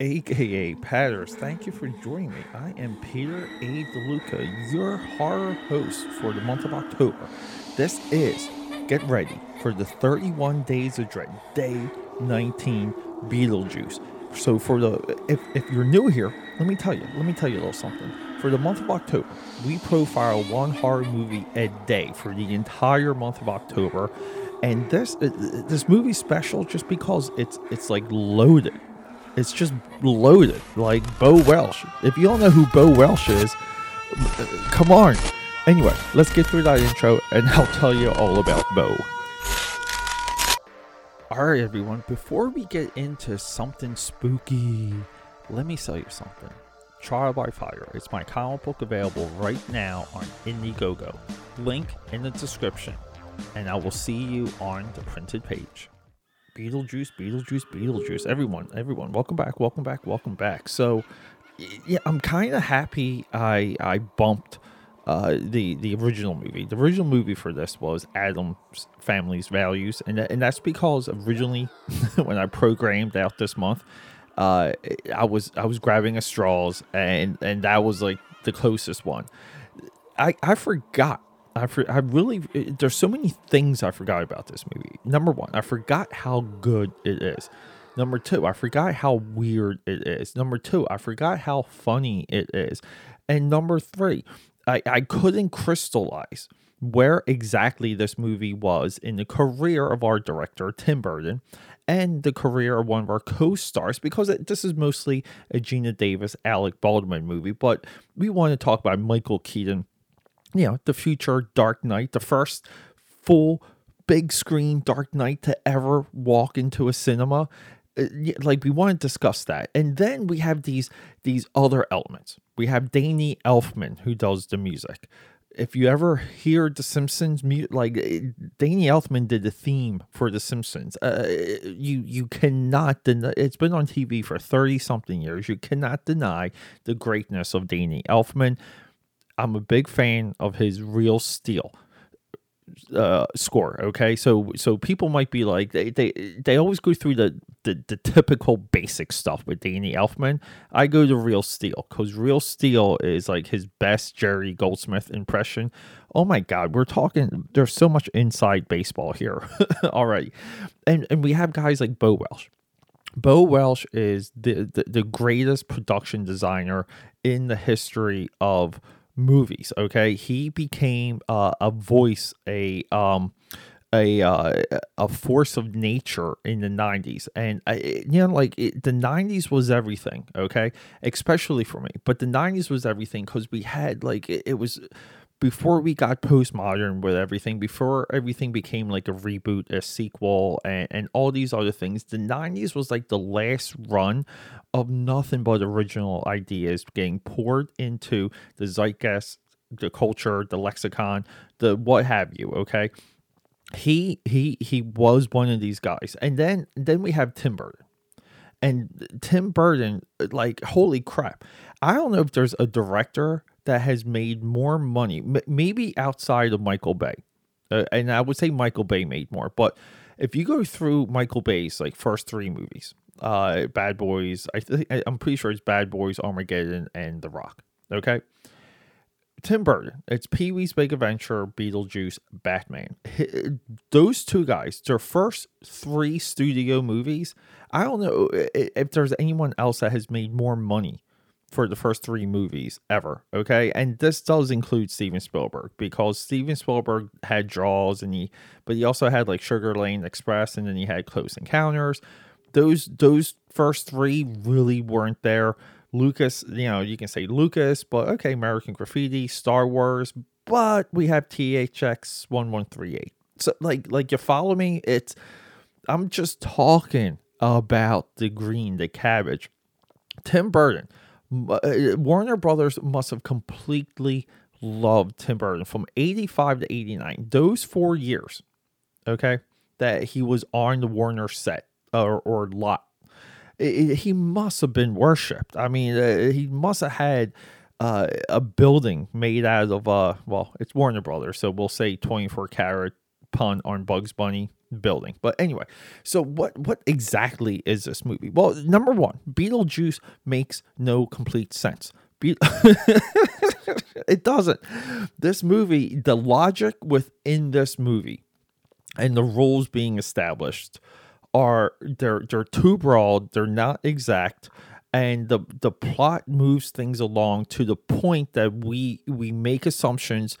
[0.00, 1.34] aka Patters.
[1.34, 2.44] Thank you for joining me.
[2.54, 3.84] I am Peter A.
[3.84, 7.28] DeLuca, your horror host for the month of October.
[7.76, 8.48] This is,
[8.88, 11.88] get ready for the 31 Days of Dread, day
[12.20, 12.92] 19,
[13.24, 14.00] Beetlejuice.
[14.34, 17.48] So for the if, if you're new here, let me tell you, let me tell
[17.48, 18.10] you a little something.
[18.40, 19.26] For the month of October,
[19.64, 24.10] we profile one horror movie a day for the entire month of October.
[24.62, 28.78] And this this movie special just because it's it's like loaded
[29.36, 31.84] it's just loaded like Bo Welch.
[32.02, 33.54] If you don't know who Bo Welch is,
[34.70, 35.16] come on.
[35.66, 38.96] Anyway, let's get through that intro and I'll tell you all about Bo.
[41.30, 44.94] Alright, everyone, before we get into something spooky,
[45.50, 46.50] let me sell you something.
[47.00, 47.88] Trial by Fire.
[47.94, 51.16] It's my comic book available right now on Indiegogo.
[51.58, 52.94] Link in the description.
[53.54, 55.90] And I will see you on the printed page.
[56.56, 58.26] Beetlejuice, Beetlejuice, Beetlejuice.
[58.26, 60.70] Everyone, everyone, welcome back, welcome back, welcome back.
[60.70, 61.04] So,
[61.86, 64.58] yeah, I'm kind of happy I I bumped
[65.06, 66.64] uh, the the original movie.
[66.64, 68.56] The original movie for this was Addams
[68.98, 71.64] Family's Values, and and that's because originally
[72.16, 73.84] when I programmed out this month,
[74.38, 74.72] uh,
[75.14, 79.26] I was I was grabbing a straws, and and that was like the closest one.
[80.18, 81.22] I I forgot
[81.56, 84.98] I, for, I really eh, there's so many things I forgot about this movie.
[85.04, 87.48] Number one, I forgot how good it is.
[87.96, 90.36] Number two, I forgot how weird it is.
[90.36, 92.82] Number two, I forgot how funny it is.
[93.26, 94.22] And number three,
[94.66, 96.48] I, I couldn't crystallize
[96.80, 101.40] where exactly this movie was in the career of our director, Tim Burton,
[101.88, 105.58] and the career of one of our co stars, because it, this is mostly a
[105.58, 107.52] Geena Davis, Alec Baldwin movie.
[107.52, 109.86] But we want to talk about Michael Keaton
[110.58, 112.66] you know, the future Dark Knight, the first
[113.22, 113.62] full
[114.06, 117.48] big screen Dark Knight to ever walk into a cinema.
[117.98, 118.04] Uh,
[118.42, 120.90] like we want to discuss that, and then we have these
[121.22, 122.38] these other elements.
[122.56, 125.08] We have Danny Elfman who does the music.
[125.56, 130.40] If you ever hear The Simpsons, like uh, Danny Elfman did the theme for The
[130.40, 131.26] Simpsons, uh,
[131.64, 133.32] you you cannot deny.
[133.38, 135.48] It's been on TV for thirty something years.
[135.48, 136.50] You cannot deny
[136.84, 138.58] the greatness of Danny Elfman.
[139.38, 141.72] I'm a big fan of his Real Steel
[142.94, 143.80] uh, score.
[143.82, 147.82] Okay, so so people might be like they they, they always go through the, the
[147.86, 150.40] the typical basic stuff with Danny Elfman.
[150.72, 155.70] I go to Real Steel because Real Steel is like his best Jerry Goldsmith impression.
[156.14, 157.48] Oh my God, we're talking.
[157.52, 159.48] There's so much inside baseball here
[159.92, 160.32] All right,
[160.86, 162.50] and and we have guys like Bo Welch.
[163.16, 166.86] Bo Welch is the, the, the greatest production designer
[167.24, 168.78] in the history of
[169.16, 169.72] movies.
[169.76, 173.32] Okay, he became uh, a voice, a um,
[173.92, 174.62] a uh,
[174.98, 179.50] a force of nature in the 90s and I, you know like it, the 90s
[179.50, 180.72] was everything okay?
[181.02, 181.90] Especially for me.
[182.04, 184.80] But the 90s was everything because we had like it, it was
[185.40, 190.88] before we got postmodern with everything, before everything became like a reboot, a sequel, and,
[190.90, 194.24] and all these other things, the 90s was like the last run
[194.72, 199.38] of nothing but original ideas getting poured into the zeitgeist,
[199.70, 201.26] the culture, the lexicon,
[201.58, 202.90] the what have you, okay?
[203.74, 206.16] He he he was one of these guys.
[206.22, 207.84] And then then we have Tim Burton.
[208.62, 211.44] And Tim Burton, like, holy crap.
[211.82, 216.60] I don't know if there's a director that has made more money, maybe outside of
[216.60, 217.14] Michael Bay.
[217.70, 219.76] Uh, and I would say Michael Bay made more, but
[220.18, 224.86] if you go through Michael Bay's like first three movies, uh, Bad Boys, I think
[225.06, 227.62] I'm pretty sure it's Bad Boys, Armageddon, and The Rock.
[227.92, 228.20] Okay,
[229.42, 232.96] Tim Burton, it's Pee Wee's Big Adventure, Beetlejuice, Batman.
[233.90, 237.34] Those two guys, their first three studio movies.
[237.70, 241.02] I don't know if there's anyone else that has made more money
[241.56, 243.24] for the first three movies ever.
[243.32, 248.30] Okay, and this does include Steven Spielberg because Steven Spielberg had Jaws, and he,
[248.66, 252.02] but he also had like Sugarland Express, and then he had Close Encounters.
[252.52, 255.56] Those those first three really weren't there.
[255.94, 260.12] Lucas, you know, you can say Lucas, but okay, American Graffiti, Star Wars,
[260.44, 263.14] but we have THX one one three eight.
[263.38, 264.82] So like like you follow me?
[264.84, 265.14] It's
[265.88, 269.48] I'm just talking about the green, the cabbage.
[270.22, 270.88] Tim Burton
[271.30, 274.26] Warner Brothers must have completely
[274.60, 277.26] loved Tim Burton from 85 to 89.
[277.30, 278.42] Those four years,
[279.06, 279.40] okay,
[279.78, 282.84] that he was on the Warner set or, or lot,
[283.58, 285.56] he must have been worshipped.
[285.56, 287.32] I mean, uh, he must have had
[287.80, 292.48] uh, a building made out of, uh, well, it's Warner Brothers, so we'll say 24
[292.48, 292.92] karat
[293.32, 294.50] pun on Bugs Bunny
[294.82, 295.14] building.
[295.22, 295.64] But anyway,
[296.02, 298.30] so what what exactly is this movie?
[298.30, 301.92] Well, number one, Beetlejuice makes no complete sense.
[302.20, 302.36] Be-
[304.08, 304.60] it doesn't.
[305.18, 308.24] This movie, the logic within this movie
[308.98, 310.80] and the rules being established
[311.34, 314.48] are they're they're too broad, they're not exact,
[314.92, 320.38] and the the plot moves things along to the point that we we make assumptions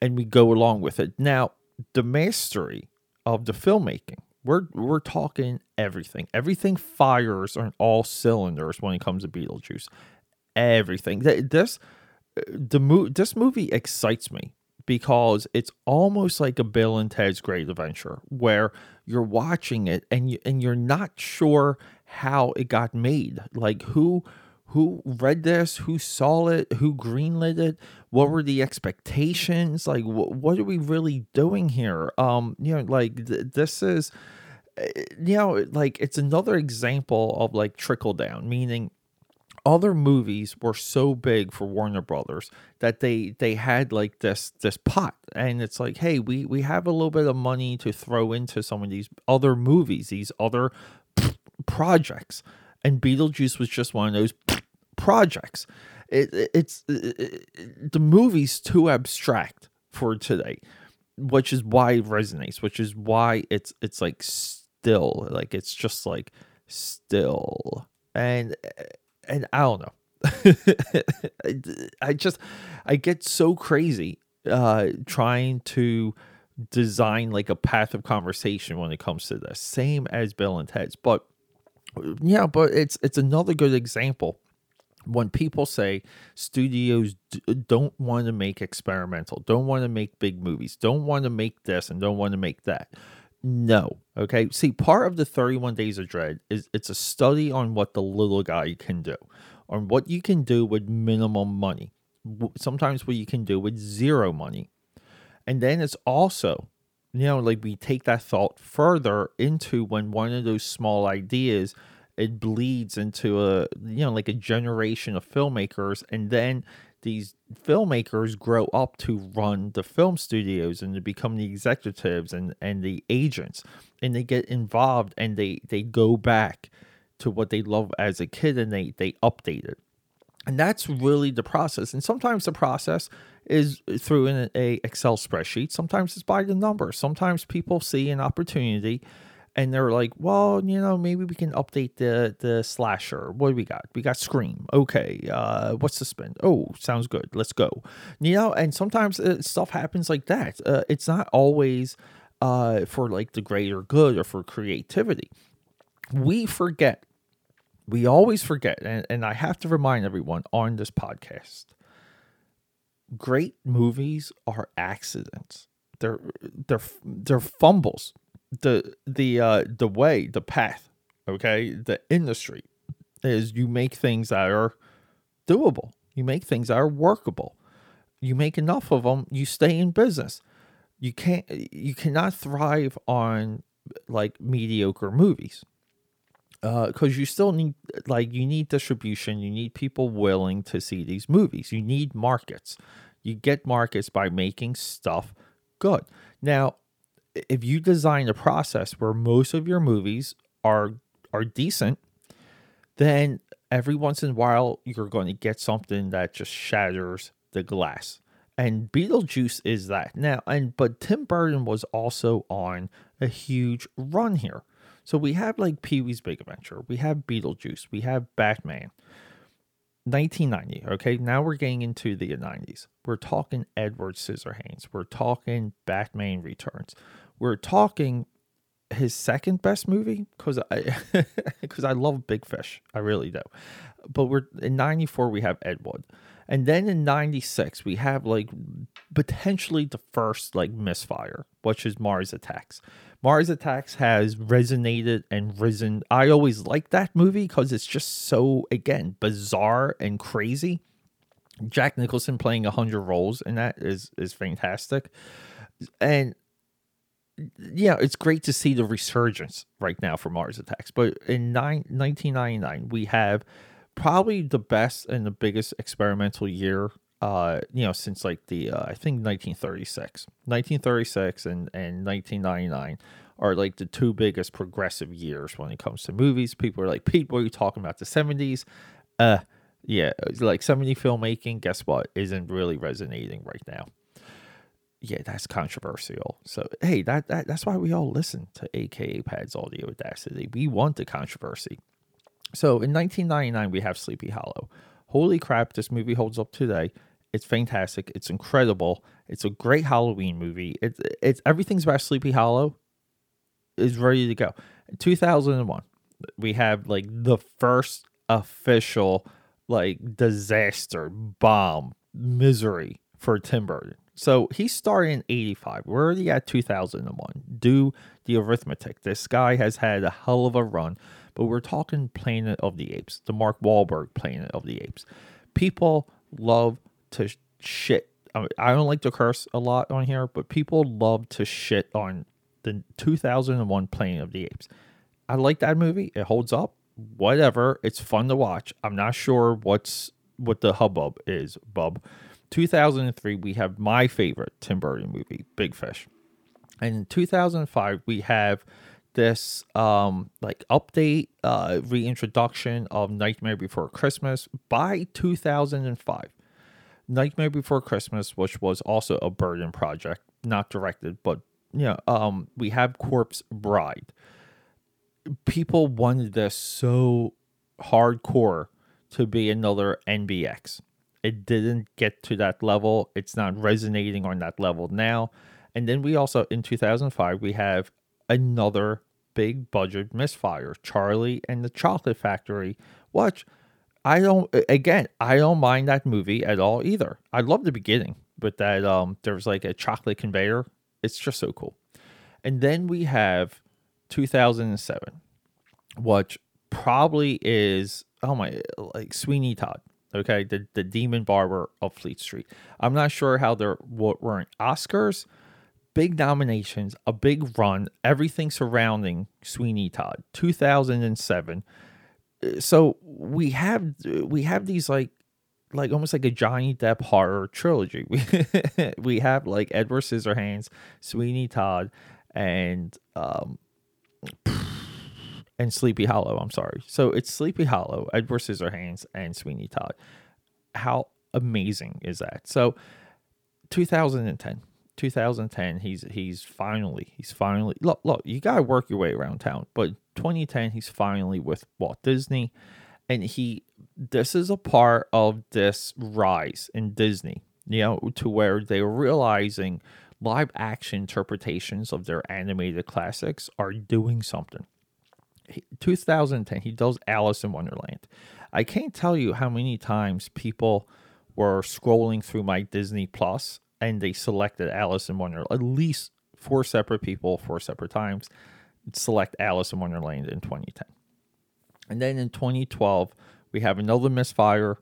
[0.00, 1.12] and we go along with it.
[1.18, 1.52] Now,
[1.94, 2.88] the mastery
[3.34, 6.28] of the filmmaking, we're we're talking everything.
[6.32, 9.86] Everything fires on all cylinders when it comes to Beetlejuice.
[10.56, 11.18] Everything.
[11.20, 11.78] This
[12.38, 14.54] uh, the mo- this movie excites me
[14.86, 18.72] because it's almost like a Bill and Ted's Great Adventure where
[19.04, 23.40] you're watching it and you and you're not sure how it got made.
[23.52, 24.24] Like who
[24.68, 27.78] who read this, who saw it, who greenlit it,
[28.10, 29.86] what were the expectations?
[29.86, 32.12] Like wh- what are we really doing here?
[32.18, 34.12] Um, you know, like th- this is
[34.76, 38.90] eh, you know, like it's another example of like trickle down, meaning
[39.64, 42.50] other movies were so big for Warner Brothers
[42.80, 46.86] that they they had like this this pot and it's like hey we we have
[46.86, 50.72] a little bit of money to throw into some of these other movies these other
[51.66, 52.42] projects
[52.84, 54.32] and Beetlejuice was just one of those
[55.08, 55.66] projects
[56.08, 60.58] it, it it's it, the movie's too abstract for today
[61.16, 66.06] which is why it resonates which is why it's it's like still like it's just
[66.06, 66.32] like
[66.66, 68.56] still and
[69.28, 69.92] and I don't know.
[72.02, 72.38] I just
[72.84, 74.18] I get so crazy
[74.50, 76.14] uh trying to
[76.70, 79.60] design like a path of conversation when it comes to this.
[79.60, 80.96] Same as Bill and Ted's.
[80.96, 81.24] But
[82.20, 84.40] yeah, but it's it's another good example
[85.04, 86.02] when people say
[86.34, 91.24] studios d- don't want to make experimental, don't want to make big movies, don't want
[91.24, 92.92] to make this and don't want to make that.
[93.42, 93.98] No.
[94.16, 94.48] Okay.
[94.50, 98.02] See, part of the 31 Days of Dread is it's a study on what the
[98.02, 99.16] little guy can do,
[99.68, 101.92] on what you can do with minimum money,
[102.56, 104.70] sometimes what you can do with zero money.
[105.46, 106.68] And then it's also,
[107.12, 111.74] you know, like we take that thought further into when one of those small ideas
[112.18, 116.64] it bleeds into a you know like a generation of filmmakers and then
[117.02, 122.54] these filmmakers grow up to run the film studios and to become the executives and,
[122.60, 123.62] and the agents
[124.02, 126.70] and they get involved and they they go back
[127.18, 129.78] to what they love as a kid and they they update it.
[130.46, 133.08] And that's really the process and sometimes the process
[133.46, 135.70] is through an a excel spreadsheet.
[135.70, 136.98] Sometimes it's by the numbers.
[136.98, 139.02] Sometimes people see an opportunity
[139.58, 143.32] and they're like, well, you know, maybe we can update the the slasher.
[143.32, 143.86] What do we got?
[143.92, 144.66] We got Scream.
[144.72, 146.34] Okay, uh, what's the spin?
[146.44, 147.28] Oh, sounds good.
[147.34, 147.82] Let's go.
[148.20, 150.60] You know, and sometimes uh, stuff happens like that.
[150.64, 151.96] Uh, it's not always
[152.40, 155.28] uh, for like the greater good or for creativity.
[156.12, 157.04] We forget.
[157.88, 161.64] We always forget, and, and I have to remind everyone on this podcast.
[163.16, 165.66] Great movies are accidents.
[165.98, 168.12] They're they're they're fumbles
[168.62, 170.88] the the uh the way the path
[171.28, 171.70] okay?
[171.74, 172.62] The industry
[173.22, 174.74] is you make things that are
[175.46, 175.92] doable.
[176.14, 177.56] You make things that are workable.
[178.20, 180.42] You make enough of them you stay in business.
[180.98, 183.62] You can't you cannot thrive on
[184.08, 185.64] like mediocre movies
[186.62, 187.74] uh, because uh, you still need
[188.08, 189.38] like you need distribution.
[189.38, 191.70] You need people willing to see these movies.
[191.70, 192.76] You need markets.
[193.22, 195.34] You get markets by making stuff
[195.78, 196.04] good.
[196.42, 196.76] Now
[197.48, 200.94] if you design a process where most of your movies are
[201.32, 201.98] are decent,
[202.96, 203.40] then
[203.70, 208.20] every once in a while you're going to get something that just shatters the glass.
[208.56, 210.40] And Beetlejuice is that now.
[210.46, 212.90] And but Tim Burton was also on
[213.20, 214.62] a huge run here.
[215.04, 218.90] So we have like Pee Wee's Big Adventure, we have Beetlejuice, we have Batman.
[220.04, 220.86] 1990.
[220.94, 222.86] Okay, now we're getting into the 90s.
[223.04, 224.88] We're talking Edward Scissorhands.
[224.90, 226.94] We're talking Batman Returns
[227.38, 228.26] we're talking
[228.90, 230.96] his second best movie because I
[231.60, 233.42] because I love Big Fish, I really do.
[234.08, 236.04] But we're in '94 we have Ed Wood,
[236.48, 238.50] and then in '96 we have like
[239.14, 242.80] potentially the first like misfire, which is Mars Attacks.
[243.22, 246.02] Mars Attacks has resonated and risen.
[246.10, 250.80] I always like that movie because it's just so again bizarre and crazy.
[251.68, 255.10] Jack Nicholson playing hundred roles in that is is fantastic,
[256.00, 256.34] and
[257.58, 260.90] yeah, it's great to see the resurgence right now for Mars Attacks.
[260.90, 263.44] But in nine, 1999, we have
[263.94, 266.90] probably the best and the biggest experimental year,
[267.20, 270.26] uh, you know, since like the, uh, I think 1936.
[270.44, 272.98] 1936 and, and 1999
[273.38, 276.54] are like the two biggest progressive years when it comes to movies.
[276.54, 277.98] People are like, Pete, what are you talking about?
[277.98, 278.64] The 70s?
[279.18, 279.38] Uh,
[279.84, 282.08] yeah, like 70 filmmaking, guess what?
[282.14, 283.86] Isn't really resonating right now.
[285.00, 286.38] Yeah, that's controversial.
[286.44, 290.48] So hey, that, that that's why we all listen to AKA Pads Audio Audacity.
[290.52, 291.78] We want the controversy.
[292.54, 294.68] So in 1999, we have Sleepy Hollow.
[295.08, 296.90] Holy crap, this movie holds up today.
[297.32, 298.10] It's fantastic.
[298.14, 299.04] It's incredible.
[299.28, 300.76] It's a great Halloween movie.
[300.82, 302.74] It's it's everything's about Sleepy Hollow
[303.76, 304.52] is ready to go.
[304.98, 305.82] 2001,
[306.36, 309.26] we have like the first official
[309.68, 313.94] like disaster, bomb, misery for Tim Burton.
[314.18, 315.82] So he started in 85.
[315.86, 317.44] We're already at 2001.
[317.60, 317.94] Do
[318.24, 319.02] the arithmetic.
[319.02, 320.98] This guy has had a hell of a run,
[321.34, 325.06] but we're talking Planet of the Apes, the Mark Wahlberg Planet of the Apes.
[325.54, 326.78] People love
[327.12, 327.28] to
[327.60, 328.08] shit.
[328.34, 331.88] I, I don't like to curse a lot on here, but people love to shit
[331.94, 332.24] on
[332.64, 334.66] the 2001 Planet of the Apes.
[335.28, 336.10] I like that movie.
[336.16, 336.74] It holds up.
[337.16, 337.78] Whatever.
[337.84, 338.74] It's fun to watch.
[338.82, 342.00] I'm not sure what's what the hubbub is, bub.
[342.50, 346.08] 2003, we have my favorite Tim Burton movie, Big Fish.
[346.80, 348.64] And in 2005, we have
[349.14, 356.28] this um like update uh reintroduction of Nightmare Before Christmas by 2005.
[357.08, 361.40] Nightmare Before Christmas, which was also a Burton project, not directed, but
[361.72, 364.12] you know, um, we have Corpse Bride.
[365.44, 367.34] People wanted this so
[367.80, 368.66] hardcore
[369.10, 370.80] to be another NBX.
[371.28, 373.10] It didn't get to that level.
[373.14, 375.30] It's not resonating on that level now.
[375.74, 377.90] And then we also in 2005 we have
[378.30, 379.02] another
[379.34, 382.78] big budget misfire, Charlie and the Chocolate Factory,
[383.12, 383.44] which
[384.06, 387.18] I don't again, I don't mind that movie at all either.
[387.30, 390.64] I love the beginning, but that um there's like a chocolate conveyor.
[391.02, 391.76] It's just so cool.
[392.42, 393.60] And then we have
[394.08, 395.20] 2007,
[395.98, 396.38] which
[396.70, 398.62] probably is oh my
[398.94, 399.82] like Sweeney Todd.
[400.14, 402.46] Okay, the the Demon Barber of Fleet Street.
[402.80, 405.26] I'm not sure how there weren't Oscars,
[405.94, 410.22] big nominations, a big run, everything surrounding Sweeney Todd.
[410.32, 411.62] 2007
[412.58, 415.10] so we have we have these like
[415.72, 418.06] like almost like a Johnny Depp horror trilogy.
[418.08, 420.68] We we have like Edward Scissorhands,
[421.00, 421.90] Sweeney Todd,
[422.34, 423.58] and um
[425.58, 426.38] and Sleepy Hollow.
[426.38, 426.82] I'm sorry.
[426.86, 429.94] So it's Sleepy Hollow, Edward Scissorhands, and Sweeney Todd.
[430.74, 432.42] How amazing is that?
[432.46, 432.74] So
[433.70, 434.62] 2010.
[434.96, 439.38] 2010 he's he's finally he's finally look look you got to work your way around
[439.38, 442.52] town but 2010 he's finally with Walt Disney
[443.08, 443.62] and he
[443.96, 449.80] this is a part of this rise in Disney you know to where they're realizing
[450.20, 454.66] live action interpretations of their animated classics are doing something
[455.80, 458.06] 2010 he does Alice in Wonderland
[458.52, 460.88] I can't tell you how many times people
[461.36, 465.48] were scrolling through my Disney Plus and they selected Alice in Wonderland.
[465.50, 468.28] At least four separate people, four separate times,
[468.92, 470.86] select Alice in Wonderland in 2010.
[471.88, 473.12] And then in 2012,
[473.52, 474.78] we have another misfire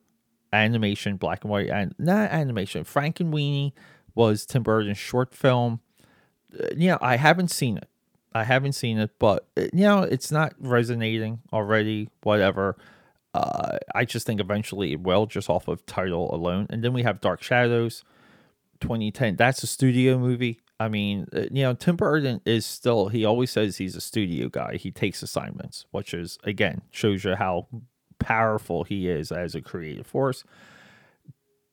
[0.52, 2.85] animation, black and white, and not animation.
[2.85, 3.73] Frankenweenie
[4.14, 5.80] was Tim Burton's short film.
[6.58, 7.88] Uh, you I haven't seen it.
[8.36, 12.08] I haven't seen it, but uh, you know, it's not resonating already.
[12.22, 12.76] Whatever.
[13.34, 16.66] Uh, I just think eventually it will, just off of title alone.
[16.70, 18.02] And then we have Dark Shadows,
[18.80, 19.36] 2010.
[19.36, 20.60] That's a studio movie.
[20.80, 24.48] I mean, uh, you know, Tim Burton is still, he always says he's a studio
[24.48, 24.76] guy.
[24.76, 27.68] He takes assignments, which is, again, shows you how
[28.18, 30.44] powerful he is as a creative force.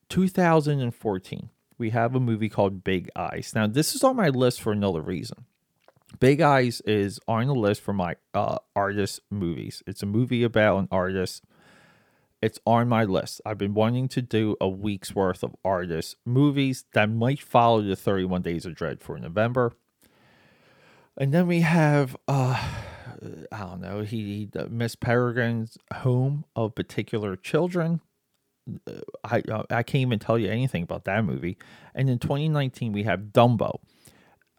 [0.10, 3.54] 2014, we have a movie called Big Eyes.
[3.56, 5.46] Now, this is on my list for another reason.
[6.24, 9.84] Big Eyes is on the list for my uh, artist movies.
[9.86, 11.44] It's a movie about an artist
[12.42, 13.42] it's on my list.
[13.46, 17.98] I've been wanting to do a week's worth of artist movies that might follow the
[17.98, 19.74] 31 Days of Dread for November.
[21.18, 22.72] And then we have uh
[23.52, 28.00] I don't know, he, he Miss Peregrine's Home of Particular Children.
[28.88, 31.58] Uh, I uh, I can't even tell you anything about that movie.
[31.94, 33.82] And in 2019 we have Dumbo.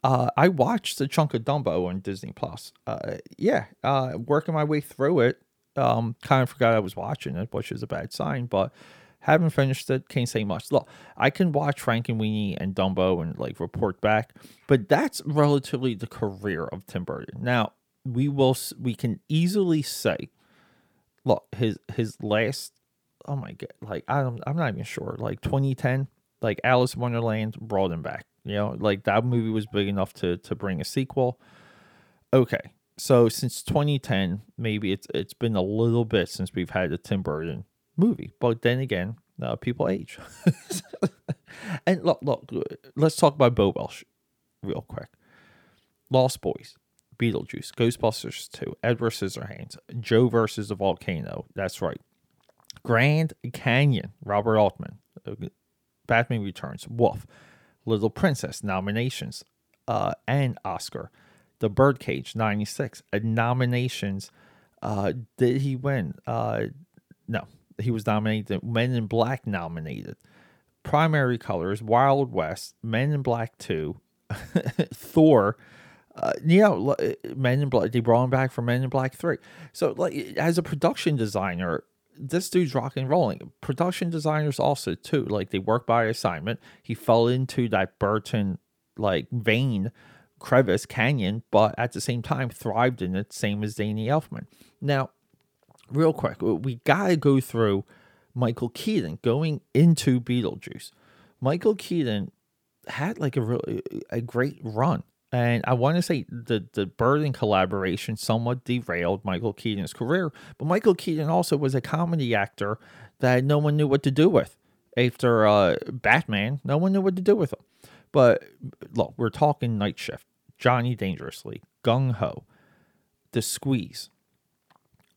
[0.05, 2.75] Uh, I watched a chunk of Dumbo on Disney Plus.
[2.87, 5.41] Uh, yeah, uh, working my way through it,
[5.77, 8.71] um, kind of forgot I was watching it, which is a bad sign, but
[9.21, 10.11] haven't finished it.
[10.11, 10.71] Can't say much.
[10.71, 14.35] Look, I can watch Frankenweenie and Dumbo and like report back,
[14.67, 17.43] but that's relatively the career of Tim Burton.
[17.43, 17.73] Now
[18.05, 20.29] we will we can easily say,
[21.25, 22.75] look, his his last,
[23.25, 26.09] oh my god, like I'm I'm not even sure, like 2010,
[26.43, 28.27] like Alice in Wonderland brought him back.
[28.45, 31.41] You know, like that movie was big enough to to bring a sequel.
[32.33, 36.99] okay, so since 2010, maybe it's it's been a little bit since we've had a
[36.99, 37.65] Tim Burton
[37.97, 38.33] movie.
[38.41, 40.19] But then again, uh, people age.
[41.87, 42.51] and look, look,
[42.97, 44.05] let's talk about Bo Welch
[44.63, 45.09] real quick.
[46.11, 46.77] Lost Boys,
[47.19, 51.47] Beetlejuice, Ghostbusters 2, Edward Scissorhands, Joe versus the Volcano.
[51.55, 52.01] That's right.
[52.85, 54.99] Grand Canyon, Robert Altman,
[56.07, 57.27] Batman Returns, Wolf,
[57.87, 59.45] Little Princess, nominations,
[59.89, 61.11] uh, and Oscar.
[61.61, 64.31] The Birdcage, 96, uh, nominations.
[64.83, 66.15] Uh, did he win?
[66.27, 66.65] Uh,
[67.29, 67.47] no,
[67.79, 68.63] he was nominated.
[68.63, 70.17] Men in Black nominated.
[70.83, 74.01] Primary colors: Wild West, Men in Black Two,
[74.93, 75.57] Thor.
[76.15, 76.95] Uh, you know,
[77.35, 77.93] Men in Black.
[77.93, 79.39] They brought him back for Men in Black Three.
[79.73, 81.85] So, like, as a production designer,
[82.19, 83.53] this dude's rock and rolling.
[83.61, 85.25] Production designers also too.
[85.25, 86.61] Like, they work by assignment.
[86.83, 88.59] He fell into that Burton
[88.97, 89.91] like vein
[90.39, 94.47] crevice canyon, but at the same time thrived in it, same as Danny Elfman.
[94.81, 95.11] Now,
[95.91, 97.85] real quick, we gotta go through
[98.35, 100.91] Michael Keaton going into Beetlejuice.
[101.41, 102.31] Michael Keaton
[102.89, 105.03] had like a really a great run.
[105.35, 110.67] And I want to say the the Burton collaboration somewhat derailed Michael Keaton's career, but
[110.67, 112.79] Michael Keaton also was a comedy actor
[113.19, 114.57] that no one knew what to do with
[114.97, 116.61] after uh, Batman.
[116.63, 117.91] No one knew what to do with him.
[118.13, 118.45] But
[118.95, 120.25] look, we're talking Night Shift,
[120.57, 122.45] Johnny Dangerously, Gung Ho,
[123.33, 124.11] The Squeeze,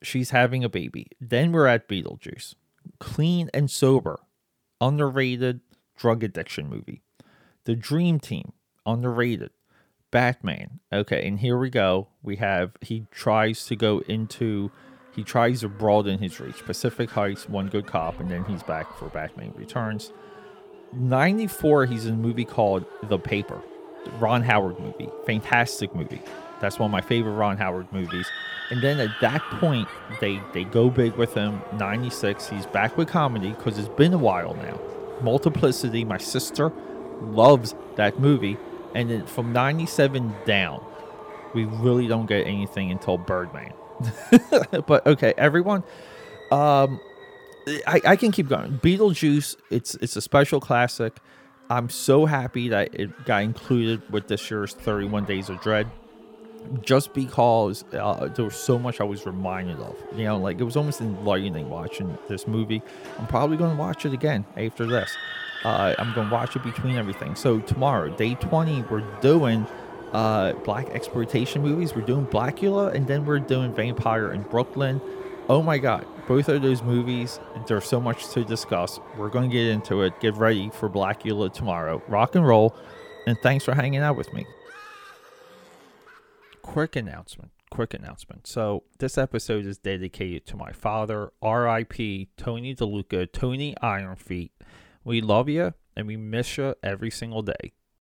[0.01, 1.11] she's having a baby.
[1.21, 2.55] Then we're at Beetlejuice.
[2.99, 4.19] Clean and sober,
[4.81, 5.61] underrated
[5.95, 7.03] drug addiction movie.
[7.65, 9.51] The Dream Team, underrated.
[10.11, 10.79] Batman.
[10.91, 12.07] Okay, and here we go.
[12.21, 14.71] We have he tries to go into
[15.15, 16.63] he tries to broaden his reach.
[16.65, 20.13] Pacific Heights, One Good Cop, and then he's back for Batman Returns.
[20.93, 23.61] 94, he's in a movie called The Paper.
[24.19, 25.09] Ron Howard movie.
[25.25, 26.21] Fantastic movie.
[26.61, 28.27] That's one of my favorite Ron Howard movies.
[28.69, 29.87] And then at that point,
[30.19, 31.61] they they go big with him.
[31.73, 34.79] 96, he's back with comedy because it's been a while now.
[35.21, 36.71] Multiplicity, my sister
[37.21, 38.57] loves that movie.
[38.95, 40.83] And then from 97 down,
[41.53, 43.73] we really don't get anything until Birdman.
[44.87, 45.83] but okay, everyone.
[46.51, 46.99] Um,
[47.85, 48.79] I, I can keep going.
[48.79, 51.17] Beetlejuice, it's it's a special classic.
[51.69, 55.91] I'm so happy that it got included with this year's 31 Days of Dread
[56.81, 59.95] just because uh, there was so much I was reminded of.
[60.15, 62.81] You know, like it was almost enlightening watching this movie.
[63.19, 65.15] I'm probably going to watch it again after this.
[65.67, 67.35] Uh, I'm going to watch it between everything.
[67.35, 69.67] So tomorrow, day 20, we're doing
[70.13, 71.93] uh, black exploitation movies.
[71.93, 75.01] We're doing Blacula, and then we're doing Vampire in Brooklyn.
[75.49, 78.99] Oh my God, both of those movies, there's so much to discuss.
[79.17, 80.19] We're going to get into it.
[80.19, 82.01] Get ready for Blacula tomorrow.
[82.07, 82.75] Rock and roll,
[83.25, 84.45] and thanks for hanging out with me
[86.77, 87.51] quick announcement.
[87.71, 88.45] Quick announcement.
[88.45, 92.29] So this episode is dedicated to my father, R.I.P.
[92.37, 94.51] Tony DeLuca, Tony Ironfeet.
[95.07, 97.71] We love you and we miss you every single day.